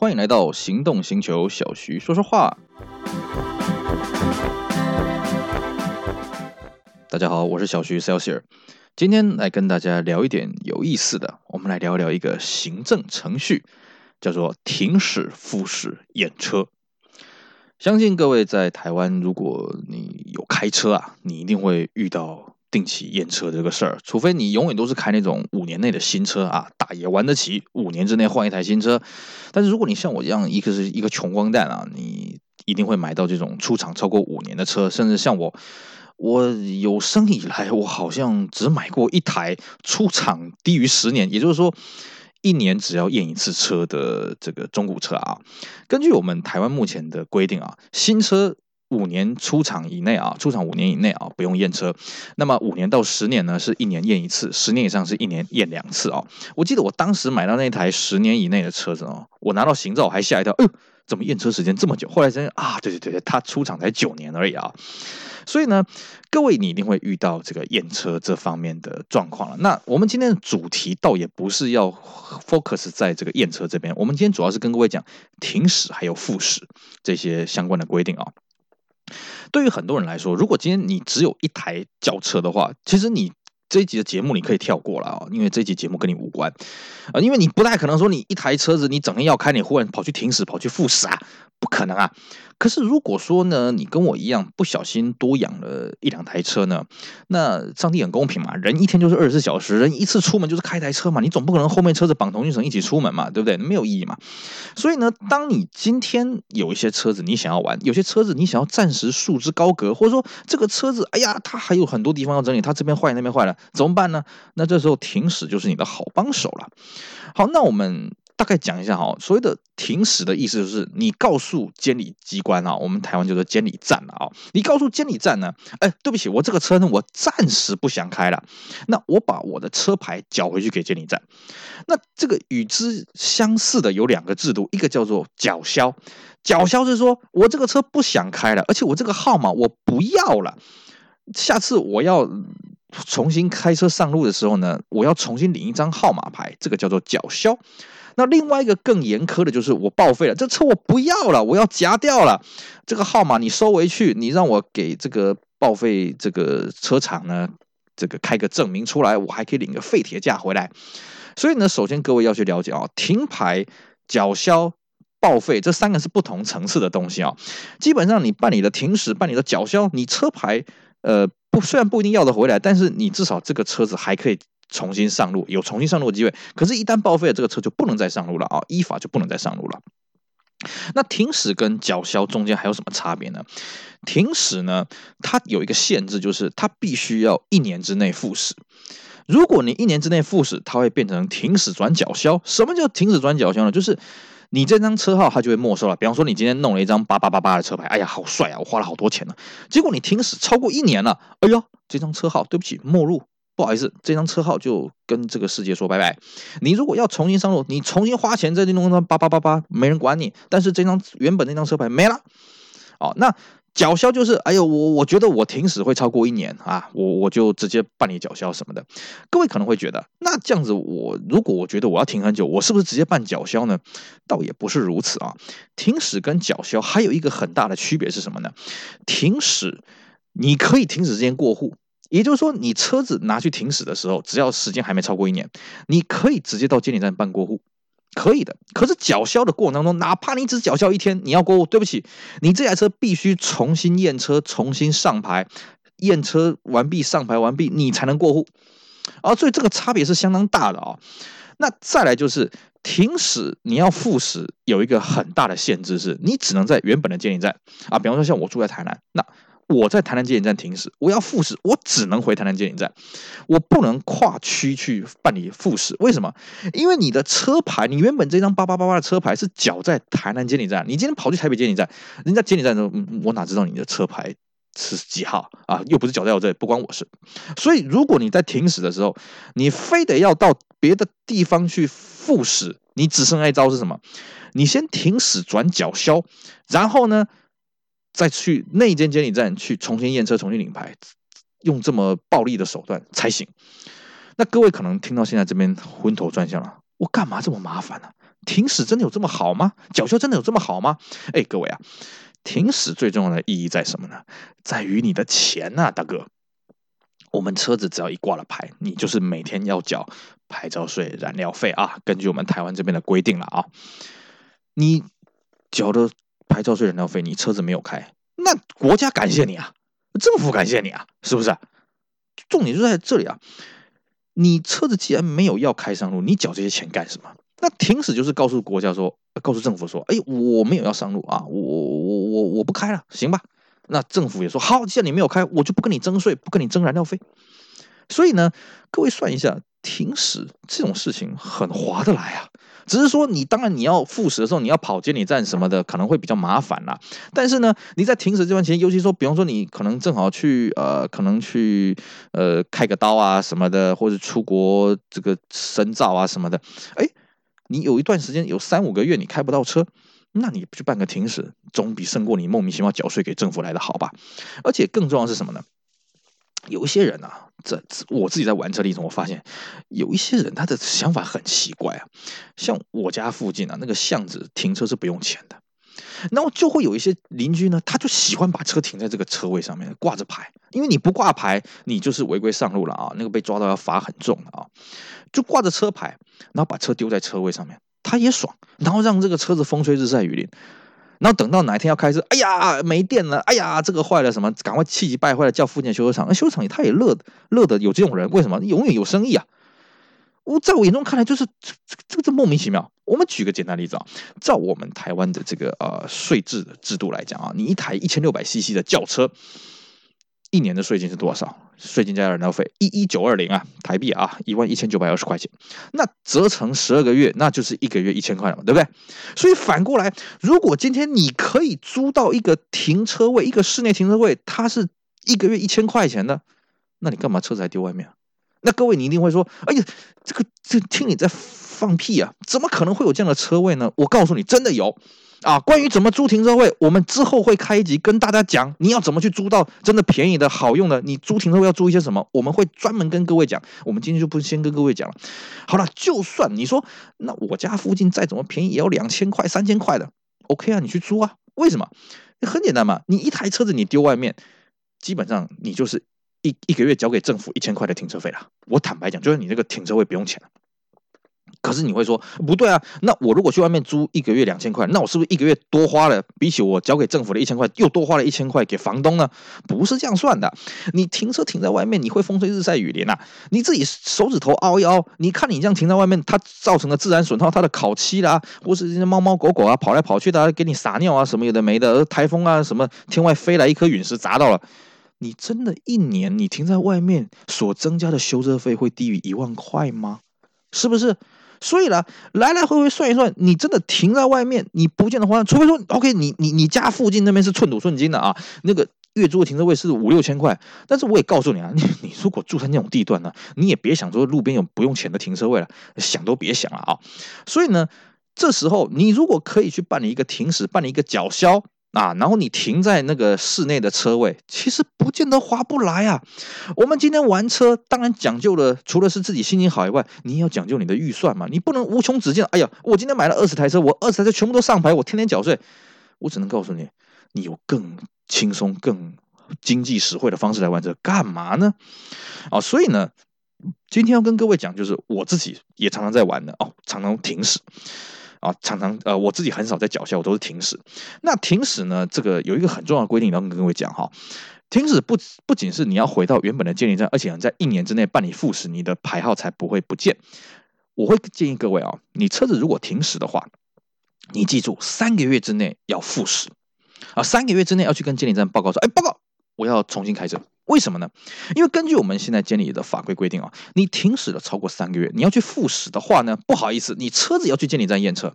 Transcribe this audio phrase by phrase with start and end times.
[0.00, 2.56] 欢迎来到行动星球，小徐说说话。
[7.10, 8.40] 大家好，我是小徐 Celsius，
[8.96, 11.40] 今天来跟大家聊一点有意思的。
[11.48, 13.62] 我们来聊聊一个行政程序，
[14.22, 16.68] 叫做停驶复驶验车。
[17.78, 22.56] 相信各位在台湾，如果你有开车啊，你一定会遇到。
[22.70, 29.02] 定期验车这个事儿，除非你永远都是开那种五年内的新车啊，打也玩得起，五年之内换一台新车。
[29.50, 35.52] 但是如果你像我一样，一个是一个穷光蛋啊，你一定会买到这种出厂超过五年的车，甚至像我，
[36.16, 36.48] 我
[36.80, 41.74] 有生以来我好像只买过一台出厂低于十年，也就是说
[42.42, 45.38] 一年只要验一次车的这个中古车啊。
[45.88, 48.56] 根据我们台湾目前的规定啊，新车。
[48.90, 51.94] 五年出厂以内啊，出厂五年以内啊，不用验车。
[52.36, 56.24] 那么五年到十年呢，是一年验一次；十年以上是一年验两次啊。
[56.56, 60.66] 我记得我当时买到那台十年以内的车子哦，我拿到行照还吓一跳，哎，
[61.06, 62.08] 怎么验车时间这么久？
[62.08, 64.72] 后来发现啊，对对对对，它出厂才九年而已啊。
[65.46, 65.84] 所以呢，
[66.30, 69.56] 各位你一定会遇到这个验车这方面的状况了。
[69.58, 71.90] 那我们今天的主题倒也不是要
[72.46, 75.04] focus 在这个验车这边，我们今天主要是跟各位讲
[75.40, 76.68] 停驶还有复驶
[77.02, 78.32] 这些相关的规定啊。
[79.52, 83.32] 对于很多人来说，如果今天你只有一台轿车的话，其实你
[83.68, 86.52] 这一集的节目你可以跳过了啊，因为这一集节目跟你无关
[87.12, 91.18] 啊，因为你不太可能说你一台车子你整天要开，你忽然跑去停驶，跑去复驶啊。
[91.60, 92.10] 不可能啊！
[92.58, 96.84] 可是如果说呢，你跟我一样不小心多养了一两台车呢，
[97.28, 103.56] 那上帝很公平嘛，人一天就是二十四小时，人一次出门就是开台车嘛，你总不可能后面车子绑同一绳一起出门嘛，对不对？
[103.56, 104.16] 没有意义嘛。
[104.74, 114.22] 所以呢，当你今天有一些车子你想要玩，有些车子你想要暂时束之高阁，或者说这个车子，哎呀，它还有很多地方要整理，它这边坏那边坏了，怎么办呢？
[114.54, 116.68] 那这时候停驶就是你的好帮手了。
[117.34, 118.10] 好，那我们。
[118.40, 128.42] 大概讲一下哈，所谓的停驶的意思就是，你告诉监理机关啊，我们台湾叫做监理站啊，你告诉监理站呢，哎，对不起，我这个车呢，我暂时不想开了，
[128.86, 131.20] 那我把我的车牌缴回去给监理站。
[131.86, 135.94] 那这个与之相似的有两个制度，一个叫做缴销，
[136.42, 140.56] 缴销是说我这个车不想开了，而且我这个号码我不要了，
[141.34, 142.26] 下次我要
[143.04, 147.58] 重新开车上路的时候呢，我要重新领一张号码牌，这个叫做缴销。
[148.16, 152.42] 那另外一个更严苛的就是我报废了，这车我不要了，我要夹掉了。
[152.86, 157.48] 这个号码你收回去，你让我给这个报废这个车厂呢，
[157.96, 160.70] 这个开个证明出来，我还可以领个废铁价回来。
[161.36, 163.64] 所以呢，首先各位要去了解啊，停牌、
[164.08, 164.72] 缴销、
[165.20, 167.36] 报废这三个是不同层次的东西啊。
[167.78, 170.64] 基本上你办理的停驶、办理的缴销，你车牌
[171.02, 174.38] 呃不虽然不一定要得回来，但是你至少这个车子还可以。
[174.70, 178.62] 重新上路，有重新上路的机会，可是，一旦报废了，这个车就不能再上路了啊！
[178.68, 179.80] 依法就不能再上路了。
[180.94, 183.44] 那停驶跟缴销中间还有什么差别呢？
[184.06, 184.86] 停驶呢，
[185.20, 188.54] 它有一个限制，就是它必须要一年之内复驶。
[189.26, 192.40] 如果你一年之内复驶，它会变成停驶转缴销。
[192.44, 193.72] 什么叫停驶转缴销呢？
[193.72, 193.98] 就是
[194.50, 195.96] 你这张车号它就会没收了。
[195.96, 199.34] 比方说，你今天弄了一张八八八八的车牌，哎呀，好帅啊，我花了好多钱呢。
[199.68, 203.22] 结果你停驶超过一年了，哎呦，这张车号对不起，没入。
[203.60, 206.16] 不好意思，这张车号就跟这个世界说拜拜。
[206.62, 210.32] 你如果要重新上路，你重新花钱再去弄张八八八八，没人管你。
[210.48, 212.20] 但是这张原本那张车牌没了。
[212.98, 213.34] 哦，那
[213.74, 218.82] 缴销就是，哎呦，我我觉得我停驶会超过一年啊，我我就直接办理缴销什么的。
[219.28, 223.78] 各位可能会觉得，那这样子我如果我觉得我要停很久，我是不是直接办缴销呢？
[224.26, 225.34] 倒也不是如此啊。
[225.76, 228.52] 停驶跟缴销还有一个很大的区别是什么呢？
[229.04, 229.82] 停驶
[230.32, 231.74] 你可以停止之间过户。
[232.10, 235.48] 也就是说，你车子拿去停驶的时候，只要时间还没超过一年，
[235.86, 237.62] 你可以直接到监理站办过户，
[238.14, 238.56] 可以的。
[238.74, 242.04] 可是缴销的过程当中，哪怕你只缴销一天，你要过户，对不起，
[242.40, 245.46] 你这台车必须重新验车、重新上牌，
[245.98, 248.46] 验车完毕、上牌完毕，你才能过户。
[249.22, 250.98] 啊，所以这个差别是相当大的啊。
[251.58, 252.50] 那再来就是
[252.82, 257.54] 停驶，你要复驶有一个很大的限制，是你只能在原本的监理站
[257.88, 259.24] 啊，比方说像我住在台南，那。
[259.70, 262.92] 我在台南监理站停驶，我要复驶，我只能回台南监理站，
[263.46, 265.94] 我不能跨区去办理复驶。
[266.00, 266.34] 为什么？
[266.74, 271.88] 因为你的车牌，你原本这张八八八八的车牌是缴在台南监理站，你今天跑去台北监理站，
[272.24, 272.90] 人家监理站说，
[273.22, 274.34] 我哪知道你的车牌
[274.76, 275.80] 是几号啊？
[275.86, 277.06] 又不是缴在我这里，不关我事。
[277.56, 279.16] 所以，如果你在停驶的时候，
[279.54, 284.00] 你非得要到别的地方去复驶，你只剩下一招是什么？
[284.54, 286.24] 你先停驶转缴销，
[286.68, 287.26] 然后呢？
[288.12, 290.94] 再去那间监理站去重新验车、重新领牌，
[291.62, 293.48] 用这么暴力的手段才行。
[294.36, 298.14] 那各位可能听到现在这边昏头转向了，我干嘛这么麻烦呢、啊？
[298.46, 299.72] 停驶真的有这么好吗？
[299.92, 300.96] 缴销真的有这么好吗？
[301.32, 301.78] 哎，各位啊，
[302.42, 304.22] 停驶最重要的意义在什么呢？
[304.64, 306.26] 在于你的钱呐、啊，大哥。
[307.32, 310.08] 我们车子只要一挂了牌，你就是每天要缴
[310.48, 311.98] 牌照税、燃料费啊。
[312.04, 313.66] 根据我们台湾这边的规定了啊，
[314.74, 315.04] 你
[315.70, 316.10] 缴的
[316.50, 319.72] 牌照税、燃料费，你车子没有开，那国家感谢你啊，
[320.20, 321.56] 政府感谢你啊，是不是？
[322.48, 323.38] 重点就在这里啊。
[324.34, 327.30] 你车子既然没有要开上路，你缴这些钱干什么？
[327.60, 333.40] 那停驶就是告诉国家说，告诉政府说，哎，我没有要上路啊，我我我我不开了，行吧？
[333.88, 337.20] 那政府也说好，既然你没有开，我就不跟你征税，不跟你征燃料费。
[338.08, 338.50] 所以呢，
[338.90, 342.48] 各位算一下，停驶这种事情很划得来啊。
[342.90, 346.98] 只是说你当然你要复驶的时候，你要跑监理站什么的，可能会比较麻烦啦。
[347.32, 351.96] 但是呢，你在停驶这段期间，尤其说，比方说你可能正好去呃，可能去
[352.32, 356.60] 呃开个刀啊什么的，或者出国这个深造啊什么的，
[356.96, 357.06] 哎，
[357.68, 359.86] 你有一段时间有三五个月你开不到车。
[360.32, 364.10] 那你去办个停驶，总比胜过你莫名其妙缴税给政府来的好吧？
[364.64, 365.62] 而且更重要是什么呢？
[366.68, 369.42] 有一些人啊，这我自己在玩车的时候，我发现
[369.88, 372.06] 有一些人他的想法很奇怪啊。
[372.56, 375.56] 像我家附近啊，那个巷子停车是不用钱的，
[376.30, 384.66] 然后就会有一些邻居呢，他就喜欢把车停在这个车位上面挂着牌，因为你不挂牌，你就是违规上路了啊，那个被抓到要罚很重的啊，
[385.32, 386.18] 就挂着车牌，
[386.52, 387.80] 然后把车丢在车位上面。
[388.02, 390.48] 他也爽，然后让这个车子风吹日晒雨淋，
[391.20, 397.16] 然后等到哪一天要开始，哎呀没电了，哎呀这个坏了什么，赶快气急败坏的叫附近修车厂，修车厂他也乐
[397.50, 398.58] 乐的有这种人，为什么？
[398.64, 399.44] 永远有生意啊！
[400.44, 401.74] 我在我眼中看来就是这
[402.08, 402.90] 这个这莫名其妙。
[403.04, 404.06] 我们举个简单例子啊，
[404.40, 409.30] 照我们台湾的这个呃税制的制度来讲啊，你一台一千六百 CC 的轿车。
[410.50, 411.56] 一年的税金是多少？
[411.76, 415.50] 税金加燃料费一一九二零啊，台币啊，一万一千九百二十块钱。
[415.92, 418.86] 那折成十二个月，那就是一个月一千块了嘛，对不对？
[419.36, 424.88] 所以反过来，如果今天你可以租到一个停车位，一个室内停车位，它是
[425.24, 426.42] 一个月一千块钱的，
[426.98, 428.14] 那你干嘛车子还丢外面啊？
[428.62, 429.84] 那各位你一定会说，哎呀，
[430.24, 432.32] 这个这听你在放屁啊？
[432.46, 433.90] 怎么可能会有这样的车位呢？
[433.96, 434.96] 我告诉你，真的有。
[435.42, 441.00] 啊，关于怎么租停车位，我们之后会开一集跟大家讲，你要怎么去租到真的便宜的好用的。
[441.00, 443.62] 你租停车位要租一些什么，我们会专门跟各位讲。
[443.86, 445.14] 我们今天就不先跟各位讲了。
[445.66, 446.84] 好了，就算你说
[447.16, 450.10] 那我家附近再怎么便宜，也要两千块、三千块的
[450.48, 451.36] ，OK 啊，你去租啊。
[451.54, 451.88] 为什么？
[452.42, 454.36] 很简单嘛，你一台车子你丢外面，
[455.00, 456.02] 基本上你就是
[456.42, 458.48] 一一个月交给政府一千块的停车费了。
[458.66, 460.40] 我坦白讲，就是你那个停车位不用钱。
[461.62, 462.80] 可是你会说不对啊？
[463.02, 466.22] 那我如果去外面租一个月两千块，那我是不是一个月多花了？
[466.38, 469.28] 比起我交给政府的一千块，又多花了一千块给房东呢？
[469.66, 470.50] 不是这样算的。
[470.94, 473.20] 你停车停在外面，你会风吹日晒雨淋呐、啊。
[473.50, 484.62] 你自己手指头凹一凹，你看你这样停在外面，它造成的自然损耗，它的烤漆啦，或是这些猫猫狗狗啊跑来跑去的，给你撒尿啊什么有的没的，台风啊什么天外飞来一颗陨石砸到了，
[485.20, 490.20] 你真的一年你停在外面所增加的修车费会低于一万块吗？
[490.72, 491.16] 是不是？
[491.60, 500.58] 所以呢，来来回回算一算，你真的停在外面，你不见得花，除非说，OK，你你你家附近那边是寸土寸金的啊，那个月租的停车位是五六千块。
[500.86, 505.68] 但是我也告诉你啊，你 你如果住在那种地段呢，你也别想说路边有不用钱的停车位了，
[505.98, 506.98] 想都别想了啊。
[507.44, 507.88] 所以呢，
[508.34, 511.62] 这时候你如果可以去办理一个停驶，办理一个缴销。
[511.92, 516.22] 啊，然后你停在那个室内的车位，其实不见得划不来啊。
[516.76, 521.46] 我们今天玩车，当然讲究了，除了是自己心情好以外，你也要讲究你的预算嘛。
[521.50, 522.44] 你不能无穷止境。
[522.52, 525.58] 哎呀，我今天买了二十台车，我二十台车全部都上牌，我天天缴税。
[526.20, 526.88] 我只能告诉你，
[527.32, 527.96] 你有更
[528.28, 529.14] 轻松、更
[529.60, 531.74] 经济实惠的方式来玩车，干嘛呢？
[532.50, 533.10] 啊，所以呢，
[533.88, 537.58] 今天要跟各位讲，就是我自己也常常在玩的哦，常常停驶。
[538.40, 540.80] 啊，常常呃，我自己很少在缴销，我都是停驶。
[541.22, 544.10] 那停驶呢，这个有一个很重要的规定，要跟各位讲哈。
[544.70, 550.16] 停驶不不仅是你要回到原本的监理站，而且在一年之内办理复驶，你的牌号才不会不见。
[550.94, 553.48] 我会建议各位啊，你车子如果停驶的话，
[554.32, 556.48] 你记住三个月之内要复驶
[557.14, 559.18] 啊，三个月之内要去跟监理站报告说，哎，报告
[559.56, 560.40] 我要重新开车。
[560.70, 561.10] 为什么呢？
[561.56, 568.34] 因为根据我们现在监理的法规规定啊，你停驶了超过三个月，你要去复驶的话呢，不好意思，你车子要去监理站验车。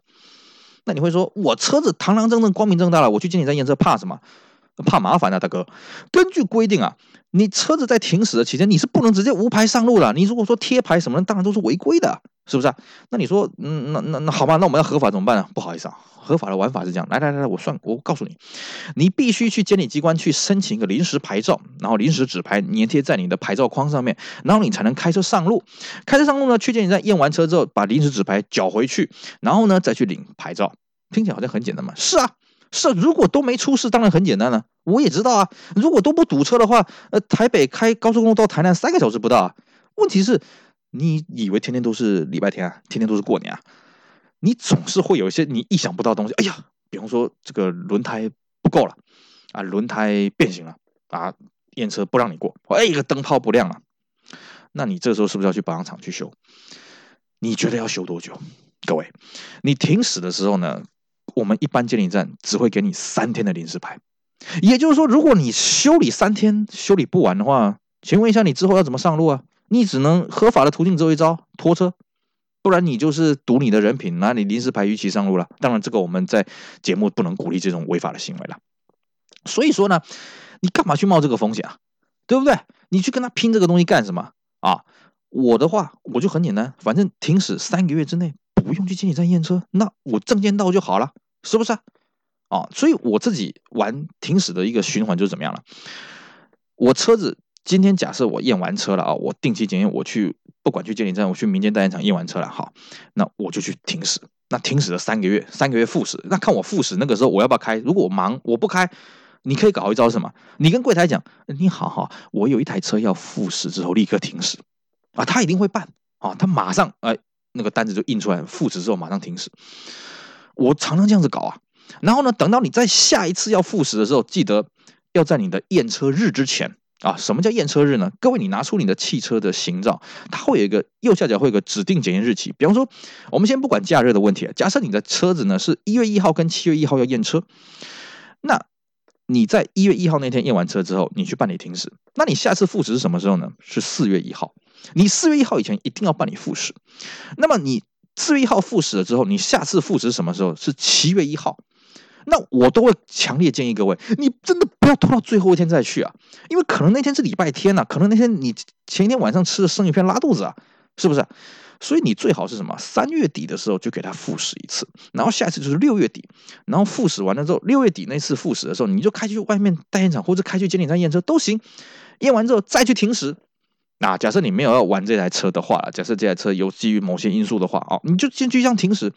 [0.83, 4.19] 那你会说，我车子堂堂正正、光明正大了，我去监理站验车怕什么？
[4.85, 5.65] 怕麻烦啊，大哥。
[6.11, 6.97] 根据规定啊，
[7.37, 10.13] 你车子在停驶的期间，你是不能直接无牌上路的。
[10.13, 12.21] 你如果说贴牌什么的，当然都是违规的。
[12.47, 12.75] 是不是啊？
[13.09, 15.49] 那你说，嗯，那那那好吧，那我们要合法怎么办呢？
[15.55, 18.37] 不好意思啊，合法的玩法是这样，来来来，我算，我告诉你，
[18.95, 25.63] 你必须去监理机关去申请一个临时牌照，然后临时纸牌粘贴在你的牌照框上面，然后你才能开车上路。
[26.05, 29.09] 开车上路呢，去监理站验完车之后，把临时纸牌缴回去，
[29.41, 30.71] 然后呢再去领牌照。
[31.09, 31.93] 听起来好像很简单嘛？
[31.95, 32.29] 是啊，
[32.71, 34.65] 是，如果都没出事，当然很简单了。
[34.83, 39.55] 我也知道啊，如果都不堵车的话，呃，台北开高速公路到台南三个小时不到啊。
[39.95, 40.41] 问题是。
[40.97, 42.81] 你以为天天都是礼拜天啊？
[42.87, 43.59] 天天都是过年啊？
[44.39, 46.33] 你总是会有一些你意想不到的东西。
[46.35, 48.31] 哎呀，比方说这个轮胎
[48.61, 48.95] 不够了
[49.51, 50.77] 啊，轮胎变形了
[51.09, 51.33] 啊，
[51.75, 52.55] 验车不让你过。
[52.69, 53.81] 哎，一个灯泡不亮了，
[54.71, 56.31] 那你这时候是不是要去保养厂去修？
[57.39, 58.39] 你觉得要修多久？
[58.85, 59.11] 各位，
[59.63, 60.81] 你停驶的时候呢，
[61.35, 63.99] 我们一般监理站只会给你三天的临时牌。
[64.61, 69.43] 也就是说，如果你修理三天修理不完的话，请问一下，你之后要怎么上路啊？
[69.67, 71.93] 你只能合法的途径只有一招，拖车，
[72.61, 75.47] 不然你就是赌你的人品，拿你临时牌逾期上路了。
[75.59, 76.45] 当然，这个我们在
[76.81, 78.57] 节目不能鼓励这种违法的行为了。
[79.45, 80.01] 所以说呢，
[80.61, 81.77] 你干嘛去冒这个风险啊？
[82.27, 82.57] 对不对？
[82.89, 84.81] 你去跟他拼这个东西干什么啊？
[85.29, 91.11] 我的话，我就很简单，反正停驶三个月之内不用去监理站验车，那我证件到就好了，
[91.45, 91.79] 是不是啊？
[92.49, 95.63] 啊，所以我自己玩停驶的一个循环就是怎么样了？
[96.75, 97.37] 我车子。
[97.63, 102.71] 今天假设我验完车了啊，我定期检验，我去不管去监理站，我去民间代验厂验完车了，好，
[103.15, 104.21] 那我就去停驶。
[104.49, 107.77] 那停驶了三个月，三个月复驶，那看我复驶那个时候我要不要开？
[107.77, 108.87] 如果我忙我不开，
[109.41, 110.31] 你可以搞一招什么？
[110.57, 114.59] 你跟柜台讲，你好好，我有一台车要复驶之后立刻停驶
[115.13, 117.17] 啊，他一定会办啊，他马上哎
[117.53, 119.49] 那个单子就印出来，复驶之后马上停驶。
[120.55, 121.57] 我常常这样子搞啊，
[122.01, 124.65] 然后呢，等到你在下一次要复驶的时候，记得
[125.13, 126.75] 要在你的验车日之前。
[127.01, 128.09] 啊，什么叫验车日呢？
[128.21, 132.53] 各位，你拿出你的汽车的行照，它会有一个右下角会有个指定检验日期。
[132.57, 132.89] 比方说，
[133.31, 137.43] 我们先不管假日的问题，假设你的车子呢是一月一号跟七月一号要验车，
[138.41, 138.65] 那
[139.27, 143.49] 你在一月一号那天验完车之后，你去办理停驶，那你下次复驶是什么时候呢？
[143.59, 144.53] 是四月一号。
[144.93, 146.73] 你四月一号以前一定要办理复驶。
[147.37, 147.83] 那么你
[148.15, 150.55] 四月一号复驶了之后，你下次复驶什么时候？
[150.55, 151.57] 是七月一号。
[152.27, 156.11] 那我都会强烈建议各位，你真的不要拖到最后一天再去啊，
[156.49, 158.51] 因为可能那天是礼拜天呐、可能那天你
[158.87, 160.55] 前一天晚上吃的生鱼片拉肚子啊，
[160.97, 161.23] 是不是？
[161.79, 162.75] 所以你最好是什么？
[162.79, 166.27] 三月底的时候就给他复驶一次，然后下次就是六月底，
[166.65, 171.59] 然后复驶完了之后，六月底那次复驶的时候，你就开去外面代验厂或者开去监理站验车都行，
[172.21, 173.35] 验完之后再去停驶。
[173.99, 179.13] 那假设你没有要玩这台车的话，假设这台车有基于某些因素的话啊，你就先去这样停驶。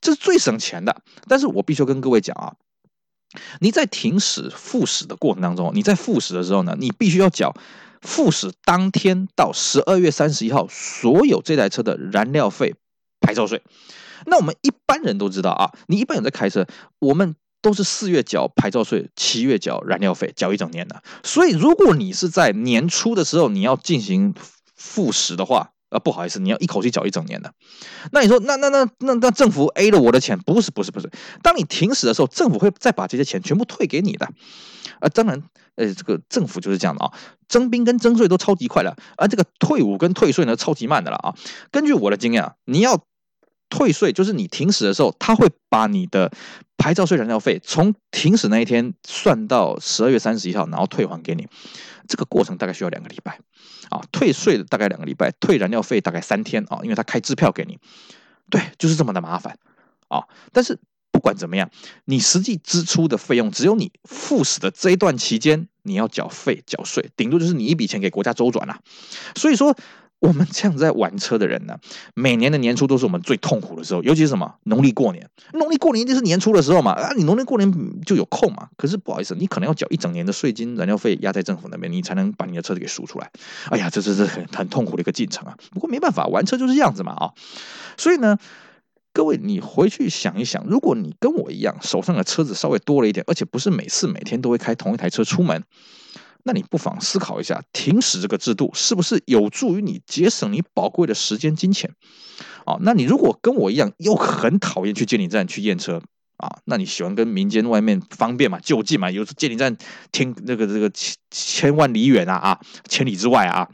[0.00, 2.54] 这是最省钱的，但是我必须要跟各位讲啊，
[3.60, 7.54] 你在停驶复驶的过程当中，你在复驶的时候呢，你必须要缴
[8.02, 12.74] 复驶当天到十二月三十一号所有这台车的燃料费、
[13.20, 13.62] 牌照税。
[14.26, 16.66] 那我们一般人都知道啊，你一般人在开车，
[16.98, 21.02] 我们都是四月缴牌照税，七月缴燃料费，缴一整年的。
[21.22, 24.34] 所以如果你是在年初的时候你要进行
[24.74, 27.52] 复驶的话，啊，不好意思，你要一口气缴一整年的。
[28.12, 30.38] 那你说，那那那那那政府 A 了我的钱？
[30.40, 31.10] 不是不是不是，
[31.42, 34.28] 当你停驶的时候，政府会再把这些钱全部退给你的。
[35.00, 35.42] 啊，当然，
[35.76, 37.12] 呃，这个政府就是这样的啊，
[37.48, 41.34] 征兵跟征税都超级快的，而这个退伍跟退税呢，超级慢的了啊。
[41.70, 43.04] 根据我的经验啊，你要
[43.68, 46.32] 退税，就是你停驶的时候，他会把你的
[46.86, 51.48] 牌照税、燃料费从停驶那一天算到十二月三十一号，然后退还给你。
[52.06, 53.40] 这个过程大概需要两个礼拜，
[53.88, 57.76] 啊，退税的大概两个礼拜，退燃料费大概三天啊，因为他开支票给你，
[58.48, 59.58] 对，就是这么的麻烦
[60.06, 60.22] 啊。
[60.52, 60.78] 但是
[61.10, 61.68] 不管怎么样，
[62.04, 68.78] 你实际支出的费用，只有你复驶的这一段期间，你要缴费缴税，顶多就是你一笔钱给国家周转了。
[69.34, 69.76] 所以说。
[70.18, 71.78] 我们这样在玩车的人呢，
[72.14, 77.70] 每年的年初都是我们最痛苦的时候，尤其是什么农历过年，农历过年一定是年初的时候嘛，啊，你农历过年
[78.04, 78.68] 就有空嘛。
[78.76, 83.30] 可是不好意思，你可能要缴一整年的税金、燃料费压在政府那边，你才能把你的车子给赎出来。
[83.70, 85.56] 哎呀，这这这很很痛苦的一个进程啊。
[85.72, 87.30] 不过没办法，玩车就是这样子嘛啊。
[87.98, 88.38] 所以呢，
[89.12, 95.62] 各位你回去想一想，如果你跟我一样，手上的车子稍微多了一点，而且不是每次每天都会开同一台车出门。
[96.48, 101.92] 那你不妨思考一下，停驶这个制度是不是有助于你节省你宝贵的时间金钱？
[102.64, 106.00] 啊，那你如果跟我一样，又很讨厌去监理站去验车
[106.36, 109.76] 啊，那你喜欢跟民间外面方便嘛，就近嘛，有时监理站
[110.12, 113.68] 天那个这个千千万里远啊啊，千里之外啊，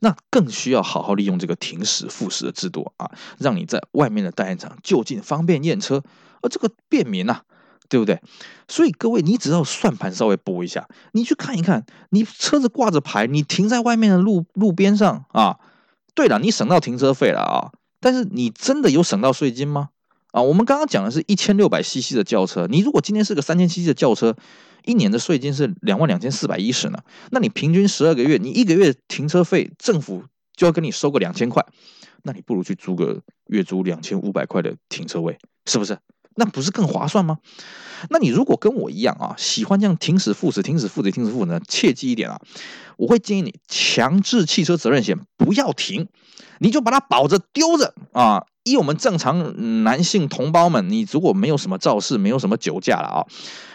[0.00, 6.04] 那更需要好好利用这个停驶复驶的制度啊，让你在外面的代验场就近方便验车，
[6.42, 7.42] 而这个便民呐。
[7.90, 8.18] 对不对？
[8.68, 15.58] 所以各位，你只要算盘稍微拨一下，你去看一看，你车子挂着牌，你停在外面的路路边上啊，
[16.14, 19.88] 对了，你省到停车费了啊，但是你真的有省到税金吗？
[20.30, 24.36] 啊，我们刚刚讲的是一千六百 CC 的轿车，你如果今天是个三千 CC 的轿车，
[24.84, 27.00] 一年的税金是两万两千四百一十呢，
[27.32, 30.22] 那你平均十二个月，你一个月停车费政府
[30.54, 31.66] 就要跟你收个两千块，
[32.22, 35.98] 那你不如去租个月租两千五百块的停车位，是不是？
[36.36, 37.38] 那不是更划算吗？
[38.08, 41.60] 那你如果跟我一样啊，喜欢这样停驶复死、停驶复死、停驶复呢？
[41.68, 42.40] 切记一点啊，
[42.96, 46.08] 我会建议你强制汽车责任险不要停，
[46.60, 48.46] 你就把它保着丢着啊。
[48.64, 53.26] 以我们正常男性同胞们，你如果没有什么肇事，没有什么酒驾了啊，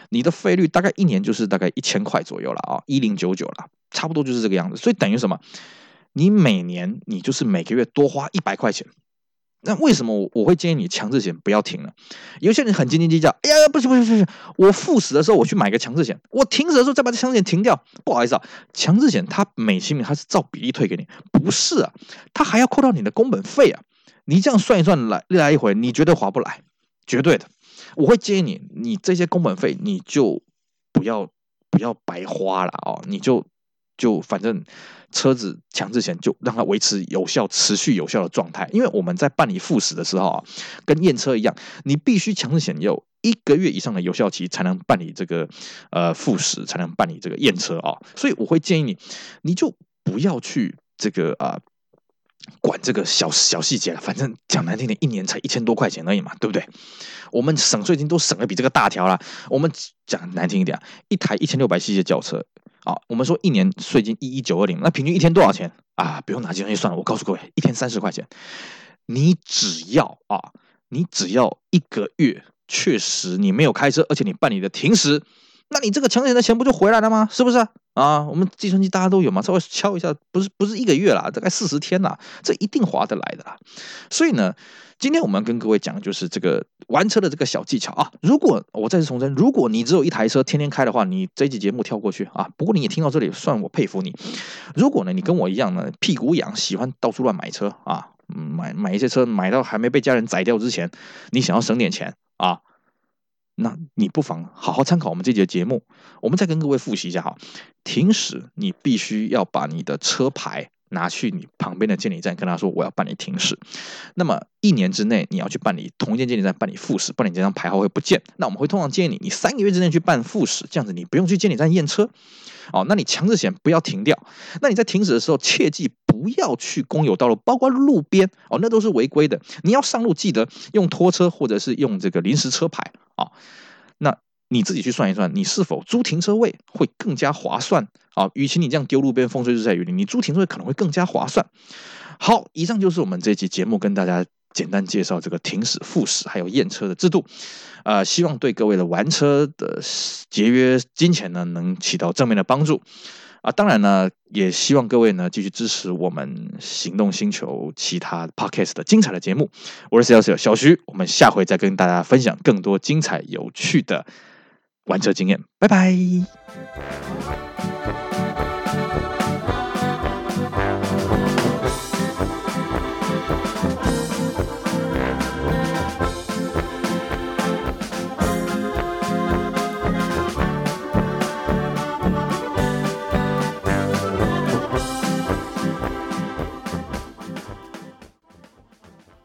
[0.10, 4.78] 你的费率大概一年就是大概一千块左右了啊，一零九九了，差不多就是这个样子。
[4.78, 5.40] 所以等于什么？
[6.14, 8.88] 你每年你就是每个月多花一百块钱。
[9.66, 11.90] 那为什么我我会建议你强制险不要停呢？
[12.40, 17.84] 有些人很斤斤计较，哎呀，不行不行不行，我赴死的时候我去买个强制险，我停死的时候再把这强制险停掉。
[18.04, 18.44] 不好意思啊，
[18.74, 21.92] 强制险它每期它是照比例退给你，不是啊，
[22.34, 23.82] 它还要扣到你的工本费啊。
[24.26, 26.62] 你这样算一算来一来一回，你绝对划不来，
[27.06, 27.46] 绝对的。
[27.96, 30.42] 我会建议你，你这些工本费你就
[30.92, 31.30] 不要
[31.70, 33.46] 不要白花了哦，你就。
[33.98, 34.64] 就反正
[35.12, 40.44] 车子强制险就让它维持有效、持续有效的状态，因为我们在办理复驶的时候啊，
[40.86, 45.48] 跟验车一样，你必须强制险有一个月以上的有效期才能办理这个
[45.92, 47.98] 呃复驶，才能办理这个验车啊。
[48.16, 48.98] 所以我会建议你，
[49.44, 49.74] 你就
[50.04, 51.60] 不要去这个啊、
[52.60, 54.02] 管这个小小细节了。
[54.02, 56.68] 反正讲难听点，一年才一千多块钱而已嘛，对不对？
[57.32, 59.20] 我们省税金都省的比这个大条了。
[59.50, 59.72] 我们
[60.06, 62.46] 讲难听一点，一台一千六百 cc 轿车。
[62.86, 66.22] 啊，我们说一年税金一一九二零，那平均一天多少钱啊？
[66.22, 68.28] 不用拿计算器算了，我告诉各位，一天三十块钱。
[69.08, 70.54] 你只要啊，
[70.90, 75.22] 你只要一个月确实你没有开车，而且你办理的停驶，
[75.70, 77.28] 那你这个强险的钱不就回来了吗？
[77.32, 77.58] 是不是
[77.96, 78.24] 啊？
[78.24, 83.58] 我们计算机大家都有嘛，稍微敲一下，不是不是一个月啦，大概四十天啦，这一定划得来的啦。
[84.10, 84.54] 所以呢。
[84.98, 88.12] 今天我们跟各位讲就是这个玩车的这个小技巧啊！
[88.22, 92.50] 如果我再次重申，如果你只有一台车天天开的话，你这一集节目跳过去啊。
[92.56, 94.16] 不过你也听到这里，算我佩服你。
[94.74, 100.90] 如果呢，你跟我一样呢，屁股痒，喜欢到处乱买车啊，买买一些车，买到还没被家人宰掉之前，
[101.32, 102.62] 你想要省点钱啊，
[103.56, 105.84] 那你不妨好好参考我们这集节目。
[106.22, 107.36] 我们再跟各位复习一下哈，
[107.84, 110.70] 停驶你必须要把你的车牌。
[110.90, 113.58] 拿去你旁边的监理站，跟他说我要办理停驶。
[114.16, 118.22] 那么一年之内你要去办理同一间监理站办理复驶，办理这张牌号会不见。
[118.38, 122.10] 那我们会通常建议你，你三个月之内去办复驶，这样子你不用去监理站验车。
[122.74, 124.18] 哦，那你强制险不要停掉。
[124.60, 129.40] 那你在停驶的时候，切记不要去公有道路，包括路边哦，那都是违规的。
[129.62, 133.32] 你要上路，记得用拖车或者是用这个临时车牌啊。
[134.56, 138.30] 你自己去算一算，你是否租停车位会更加划算啊？
[138.34, 141.46] 与其你这样丢路边风吹日晒雨淋，你租停车位可能会更加划算。
[142.18, 147.26] 好，以上就是我们这期节目跟大家简单介绍这个停驶、复驶还有验车的制度，
[147.84, 149.82] 呃，希望对各位的玩车的
[150.30, 152.82] 节约金钱呢能起到正面的帮助
[153.42, 153.52] 啊。
[153.52, 159.52] 当然呢，也希望各位呢继续支持我们行动星球其他 podcast 的精彩的节目。
[159.92, 164.06] 我是小小小徐，我们下回再跟大家分享更多精彩有趣的。
[164.86, 165.94] 玩车经验拜拜。